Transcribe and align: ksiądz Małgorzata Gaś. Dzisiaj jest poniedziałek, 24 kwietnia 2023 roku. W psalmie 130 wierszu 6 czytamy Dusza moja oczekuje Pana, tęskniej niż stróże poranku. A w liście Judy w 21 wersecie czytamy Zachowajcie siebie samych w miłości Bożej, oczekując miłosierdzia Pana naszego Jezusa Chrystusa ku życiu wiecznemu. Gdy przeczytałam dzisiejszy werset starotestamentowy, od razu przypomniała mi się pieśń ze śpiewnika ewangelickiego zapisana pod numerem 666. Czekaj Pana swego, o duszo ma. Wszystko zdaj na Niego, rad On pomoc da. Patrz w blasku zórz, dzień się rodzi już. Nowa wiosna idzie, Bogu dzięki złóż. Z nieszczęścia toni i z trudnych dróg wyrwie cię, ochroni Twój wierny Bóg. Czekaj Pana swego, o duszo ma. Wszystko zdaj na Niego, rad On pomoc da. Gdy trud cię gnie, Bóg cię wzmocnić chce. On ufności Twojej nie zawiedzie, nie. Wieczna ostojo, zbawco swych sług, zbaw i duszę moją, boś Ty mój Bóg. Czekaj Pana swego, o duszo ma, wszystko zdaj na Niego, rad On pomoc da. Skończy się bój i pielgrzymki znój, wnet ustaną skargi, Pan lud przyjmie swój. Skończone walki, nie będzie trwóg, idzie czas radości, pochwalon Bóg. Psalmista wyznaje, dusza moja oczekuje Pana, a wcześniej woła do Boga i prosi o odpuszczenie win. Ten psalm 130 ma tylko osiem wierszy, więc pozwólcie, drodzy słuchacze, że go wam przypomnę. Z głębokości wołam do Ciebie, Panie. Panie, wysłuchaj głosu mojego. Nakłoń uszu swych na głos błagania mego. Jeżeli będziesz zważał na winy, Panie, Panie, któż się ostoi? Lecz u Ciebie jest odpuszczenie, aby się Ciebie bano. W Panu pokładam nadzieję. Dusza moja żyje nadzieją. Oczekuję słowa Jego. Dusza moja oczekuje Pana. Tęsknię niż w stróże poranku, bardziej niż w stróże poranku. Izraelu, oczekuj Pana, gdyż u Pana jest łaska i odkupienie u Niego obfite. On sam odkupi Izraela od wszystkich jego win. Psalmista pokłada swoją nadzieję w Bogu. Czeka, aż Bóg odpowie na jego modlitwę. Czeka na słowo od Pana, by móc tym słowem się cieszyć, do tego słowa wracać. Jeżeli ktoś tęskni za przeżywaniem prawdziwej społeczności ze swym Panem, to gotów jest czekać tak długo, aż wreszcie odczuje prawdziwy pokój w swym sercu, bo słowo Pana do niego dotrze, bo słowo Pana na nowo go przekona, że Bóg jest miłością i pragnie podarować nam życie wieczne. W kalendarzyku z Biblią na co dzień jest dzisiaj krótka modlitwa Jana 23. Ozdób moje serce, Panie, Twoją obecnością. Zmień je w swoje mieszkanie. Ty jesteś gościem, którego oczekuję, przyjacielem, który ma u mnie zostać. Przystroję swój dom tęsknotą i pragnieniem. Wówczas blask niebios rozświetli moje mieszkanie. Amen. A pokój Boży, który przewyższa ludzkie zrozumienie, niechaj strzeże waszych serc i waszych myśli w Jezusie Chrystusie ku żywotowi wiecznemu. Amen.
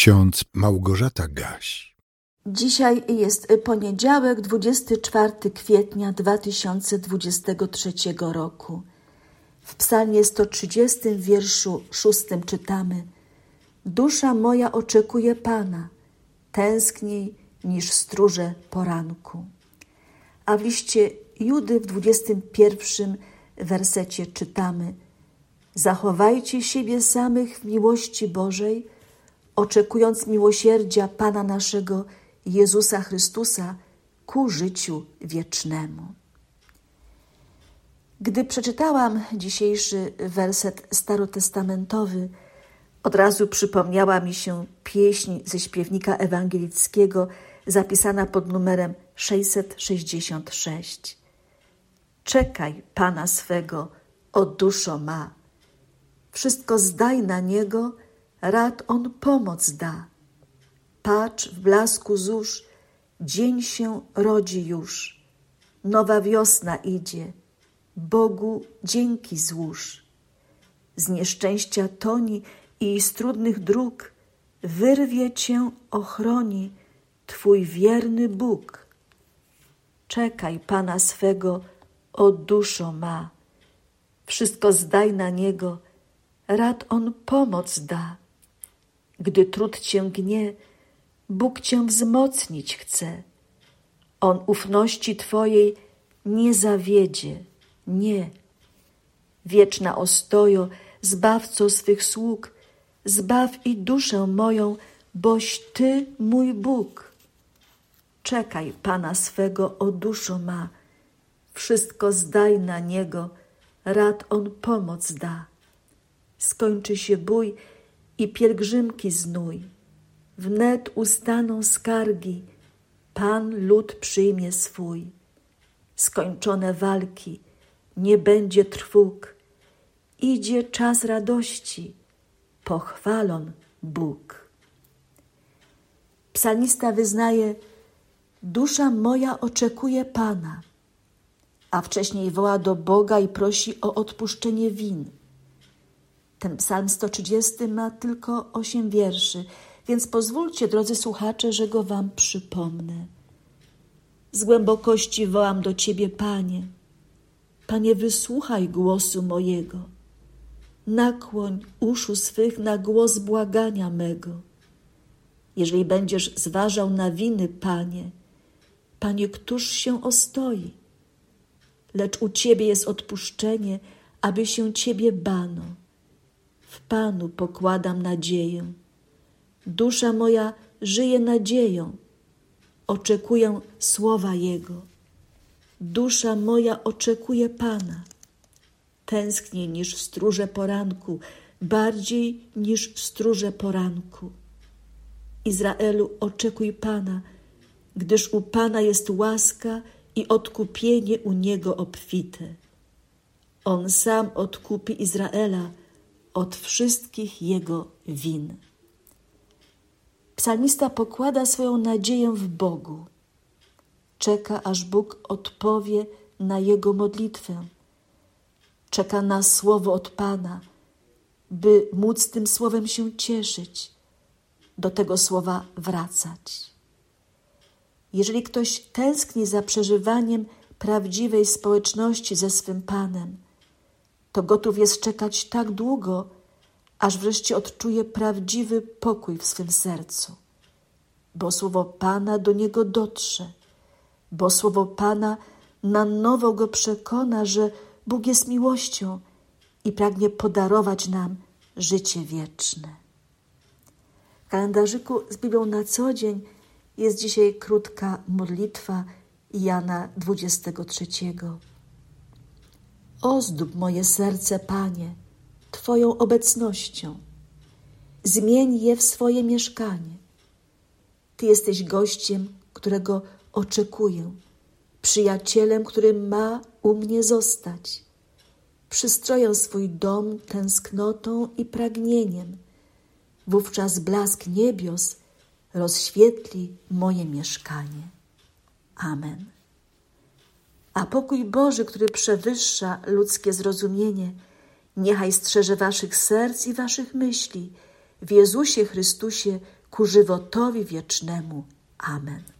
ksiądz 0.00 0.44
Małgorzata 0.54 1.28
Gaś. 1.28 1.96
Dzisiaj 2.46 3.02
jest 3.08 3.52
poniedziałek, 3.64 4.40
24 4.40 5.32
kwietnia 5.54 6.12
2023 6.12 7.92
roku. 8.20 8.82
W 9.60 9.74
psalmie 9.74 10.24
130 10.24 10.98
wierszu 11.16 11.82
6 11.90 12.24
czytamy 12.46 13.04
Dusza 13.86 14.34
moja 14.34 14.72
oczekuje 14.72 15.34
Pana, 15.34 15.88
tęskniej 16.52 17.34
niż 17.64 17.90
stróże 17.90 18.54
poranku. 18.70 19.44
A 20.46 20.56
w 20.56 20.62
liście 20.62 21.10
Judy 21.40 21.80
w 21.80 21.86
21 21.86 23.16
wersecie 23.56 24.26
czytamy 24.26 24.94
Zachowajcie 25.74 26.62
siebie 26.62 27.00
samych 27.00 27.58
w 27.58 27.64
miłości 27.64 28.28
Bożej, 28.28 28.99
oczekując 29.60 30.26
miłosierdzia 30.26 31.08
Pana 31.08 31.42
naszego 31.42 32.04
Jezusa 32.46 33.00
Chrystusa 33.00 33.74
ku 34.26 34.48
życiu 34.48 35.06
wiecznemu. 35.20 36.02
Gdy 38.20 38.44
przeczytałam 38.44 39.24
dzisiejszy 39.32 40.12
werset 40.18 40.86
starotestamentowy, 40.90 42.28
od 43.02 43.14
razu 43.14 43.46
przypomniała 43.46 44.20
mi 44.20 44.34
się 44.34 44.66
pieśń 44.84 45.40
ze 45.44 45.58
śpiewnika 45.58 46.16
ewangelickiego 46.16 47.28
zapisana 47.66 48.26
pod 48.26 48.48
numerem 48.48 48.94
666. 49.14 51.18
Czekaj 52.24 52.82
Pana 52.94 53.26
swego, 53.26 53.88
o 54.32 54.46
duszo 54.46 54.98
ma. 54.98 55.30
Wszystko 56.32 56.78
zdaj 56.78 57.22
na 57.22 57.40
Niego, 57.40 57.92
rad 58.42 58.82
On 58.88 59.10
pomoc 59.10 59.70
da. 59.70 60.06
Patrz 61.02 61.48
w 61.48 61.60
blasku 61.60 62.16
zórz, 62.16 62.64
dzień 63.20 63.62
się 63.62 64.00
rodzi 64.14 64.66
już. 64.66 65.20
Nowa 65.84 66.20
wiosna 66.20 66.76
idzie, 66.76 67.32
Bogu 67.96 68.64
dzięki 68.84 69.38
złóż. 69.38 70.02
Z 70.96 71.08
nieszczęścia 71.08 71.88
toni 71.88 72.42
i 72.80 73.00
z 73.00 73.12
trudnych 73.12 73.58
dróg 73.58 74.12
wyrwie 74.62 75.30
cię, 75.30 75.70
ochroni 75.90 76.72
Twój 77.26 77.64
wierny 77.64 78.28
Bóg. 78.28 78.86
Czekaj 80.08 80.60
Pana 80.60 80.98
swego, 80.98 81.60
o 82.12 82.32
duszo 82.32 82.92
ma. 82.92 83.30
Wszystko 84.26 84.72
zdaj 84.72 85.12
na 85.12 85.30
Niego, 85.30 85.78
rad 86.48 86.84
On 86.88 87.12
pomoc 87.26 87.80
da. 87.80 88.19
Gdy 89.20 89.44
trud 89.44 89.80
cię 89.80 90.02
gnie, 90.02 90.52
Bóg 91.28 91.60
cię 91.60 91.86
wzmocnić 91.86 92.76
chce. 92.76 93.22
On 94.20 94.40
ufności 94.46 95.16
Twojej 95.16 95.76
nie 96.26 96.54
zawiedzie, 96.54 97.36
nie. 97.86 98.30
Wieczna 99.46 99.96
ostojo, 99.96 100.68
zbawco 101.02 101.70
swych 101.70 102.04
sług, 102.04 102.52
zbaw 103.04 103.66
i 103.66 103.76
duszę 103.76 104.26
moją, 104.26 104.76
boś 105.14 105.60
Ty 105.72 106.06
mój 106.18 106.54
Bóg. 106.54 107.12
Czekaj 108.22 108.72
Pana 108.82 109.14
swego, 109.14 109.78
o 109.78 109.92
duszo 109.92 110.38
ma, 110.38 110.68
wszystko 111.54 112.12
zdaj 112.12 112.58
na 112.58 112.78
Niego, 112.78 113.30
rad 113.84 114.24
On 114.30 114.50
pomoc 114.50 115.12
da. 115.12 115.46
Skończy 116.38 116.96
się 116.96 117.16
bój 117.16 117.54
i 118.20 118.28
pielgrzymki 118.28 119.10
znój, 119.10 119.62
wnet 120.38 120.90
ustaną 120.94 121.62
skargi, 121.62 122.42
Pan 123.14 123.66
lud 123.66 123.92
przyjmie 123.92 124.52
swój. 124.52 125.06
Skończone 125.96 126.74
walki, 126.74 127.40
nie 127.96 128.18
będzie 128.18 128.64
trwóg, 128.64 129.34
idzie 130.18 130.64
czas 130.64 131.04
radości, 131.04 131.94
pochwalon 132.64 133.52
Bóg. 133.82 134.48
Psalmista 136.32 136.92
wyznaje, 136.92 137.54
dusza 138.42 138.90
moja 138.90 139.40
oczekuje 139.40 140.04
Pana, 140.04 140.60
a 141.70 141.80
wcześniej 141.80 142.30
woła 142.30 142.58
do 142.58 142.76
Boga 142.76 143.18
i 143.18 143.28
prosi 143.28 143.80
o 143.80 143.94
odpuszczenie 143.94 144.70
win. 144.70 145.19
Ten 146.40 146.56
psalm 146.56 146.88
130 146.88 147.68
ma 147.68 147.90
tylko 147.90 148.52
osiem 148.52 148.90
wierszy, 148.90 149.44
więc 149.88 150.06
pozwólcie, 150.06 150.68
drodzy 150.68 150.94
słuchacze, 150.94 151.52
że 151.52 151.68
go 151.68 151.82
wam 151.82 152.10
przypomnę. 152.16 153.06
Z 154.32 154.44
głębokości 154.44 155.26
wołam 155.26 155.62
do 155.62 155.74
Ciebie, 155.74 156.08
Panie. 156.08 156.62
Panie, 157.66 157.94
wysłuchaj 157.94 158.68
głosu 158.68 159.22
mojego. 159.22 159.78
Nakłoń 160.86 161.60
uszu 161.80 162.16
swych 162.16 162.58
na 162.58 162.78
głos 162.78 163.18
błagania 163.18 163.90
mego. 163.90 164.30
Jeżeli 165.56 165.84
będziesz 165.84 166.34
zważał 166.34 166.90
na 166.90 167.10
winy, 167.10 167.48
Panie, 167.48 168.10
Panie, 169.00 169.28
któż 169.28 169.70
się 169.70 170.02
ostoi? 170.02 170.70
Lecz 171.94 172.22
u 172.22 172.28
Ciebie 172.28 172.66
jest 172.66 172.88
odpuszczenie, 172.88 173.80
aby 174.20 174.46
się 174.46 174.72
Ciebie 174.72 175.12
bano. 175.12 175.62
W 176.70 176.80
Panu 176.80 177.28
pokładam 177.28 178.02
nadzieję. 178.02 178.72
Dusza 179.66 180.12
moja 180.12 180.52
żyje 180.82 181.18
nadzieją. 181.18 181.96
Oczekuję 182.86 183.60
słowa 183.78 184.34
Jego. 184.34 184.82
Dusza 185.80 186.36
moja 186.36 186.84
oczekuje 186.84 187.48
Pana. 187.48 188.04
Tęsknię 189.06 189.68
niż 189.68 189.94
w 189.94 190.00
stróże 190.00 190.46
poranku, 190.46 191.18
bardziej 191.62 192.40
niż 192.56 192.94
w 192.94 193.00
stróże 193.00 193.52
poranku. 193.52 194.30
Izraelu, 195.44 196.10
oczekuj 196.20 196.72
Pana, 196.72 197.20
gdyż 197.96 198.34
u 198.34 198.40
Pana 198.40 198.80
jest 198.80 199.10
łaska 199.10 199.82
i 200.16 200.28
odkupienie 200.28 201.18
u 201.18 201.32
Niego 201.32 201.76
obfite. 201.76 202.44
On 203.64 203.90
sam 203.90 204.30
odkupi 204.34 205.02
Izraela 205.02 205.70
od 206.34 206.56
wszystkich 206.56 207.42
jego 207.42 207.86
win. 208.06 208.56
Psalmista 210.36 210.90
pokłada 210.90 211.46
swoją 211.46 211.78
nadzieję 211.78 212.32
w 212.32 212.48
Bogu. 212.48 213.06
Czeka, 214.18 214.62
aż 214.62 214.84
Bóg 214.84 215.18
odpowie 215.28 216.06
na 216.40 216.58
jego 216.58 216.92
modlitwę. 216.92 217.64
Czeka 218.90 219.22
na 219.22 219.42
słowo 219.42 219.92
od 219.92 220.10
Pana, 220.10 220.60
by 221.50 221.88
móc 221.92 222.30
tym 222.30 222.46
słowem 222.46 222.86
się 222.86 223.16
cieszyć, 223.16 223.92
do 224.78 224.90
tego 224.90 225.18
słowa 225.18 225.64
wracać. 225.76 226.70
Jeżeli 228.12 228.42
ktoś 228.42 228.80
tęskni 228.80 229.46
za 229.46 229.62
przeżywaniem 229.62 230.46
prawdziwej 230.78 231.46
społeczności 231.46 232.36
ze 232.36 232.50
swym 232.50 232.82
Panem, 232.82 233.36
to 234.32 234.42
gotów 234.42 234.78
jest 234.78 235.00
czekać 235.00 235.44
tak 235.44 235.70
długo, 235.70 236.28
aż 236.98 237.18
wreszcie 237.18 237.56
odczuje 237.56 238.04
prawdziwy 238.04 238.80
pokój 238.80 239.38
w 239.38 239.44
swym 239.46 239.70
sercu, 239.70 240.32
bo 241.34 241.50
słowo 241.50 241.84
Pana 241.84 242.38
do 242.38 242.52
niego 242.52 242.84
dotrze, 242.84 243.52
bo 244.32 244.50
słowo 244.50 244.86
Pana 244.86 245.36
na 245.82 246.04
nowo 246.04 246.52
go 246.52 246.68
przekona, 246.68 247.44
że 247.44 247.70
Bóg 248.06 248.26
jest 248.26 248.48
miłością 248.48 249.20
i 249.84 249.92
pragnie 249.92 250.30
podarować 250.30 251.08
nam 251.08 251.36
życie 251.76 252.20
wieczne. 252.20 252.88
W 254.46 254.50
kalendarzyku 254.50 255.20
z 255.30 255.36
Biblią 255.36 255.64
na 255.64 255.84
co 255.84 256.14
dzień 256.14 256.40
jest 256.98 257.18
dzisiaj 257.18 257.54
krótka 257.54 258.22
modlitwa 258.28 259.04
Jana 259.54 260.08
23. 260.16 261.06
Ozdób 263.22 263.74
moje 263.74 264.04
serce, 264.04 264.58
Panie, 264.58 265.14
Twoją 265.70 266.18
obecnością. 266.18 267.18
Zmień 268.24 268.80
je 268.80 268.96
w 268.96 269.02
swoje 269.02 269.42
mieszkanie. 269.42 270.16
Ty 271.36 271.46
jesteś 271.46 271.84
gościem, 271.84 272.48
którego 272.72 273.22
oczekuję, 273.52 274.30
przyjacielem, 275.02 275.84
który 275.84 276.14
ma 276.14 276.60
u 276.82 276.94
mnie 276.94 277.22
zostać. 277.22 278.04
Przystroję 278.90 279.54
swój 279.54 279.88
dom 279.88 280.38
tęsknotą 280.38 281.48
i 281.56 281.64
pragnieniem. 281.64 282.56
Wówczas 283.46 283.98
blask 283.98 284.46
niebios 284.46 285.16
rozświetli 285.74 286.76
moje 286.90 287.24
mieszkanie. 287.24 288.08
Amen. 288.96 289.59
A 290.94 291.06
pokój 291.06 291.44
Boży, 291.44 291.84
który 291.84 292.08
przewyższa 292.08 293.00
ludzkie 293.06 293.52
zrozumienie, 293.52 294.32
niechaj 294.96 295.32
strzeże 295.32 295.76
waszych 295.76 296.16
serc 296.16 296.66
i 296.66 296.74
waszych 296.74 297.14
myśli 297.14 297.72
w 298.22 298.30
Jezusie 298.30 298.84
Chrystusie 298.84 299.60
ku 299.90 300.06
żywotowi 300.06 300.84
wiecznemu. 300.84 301.64
Amen. 301.98 302.59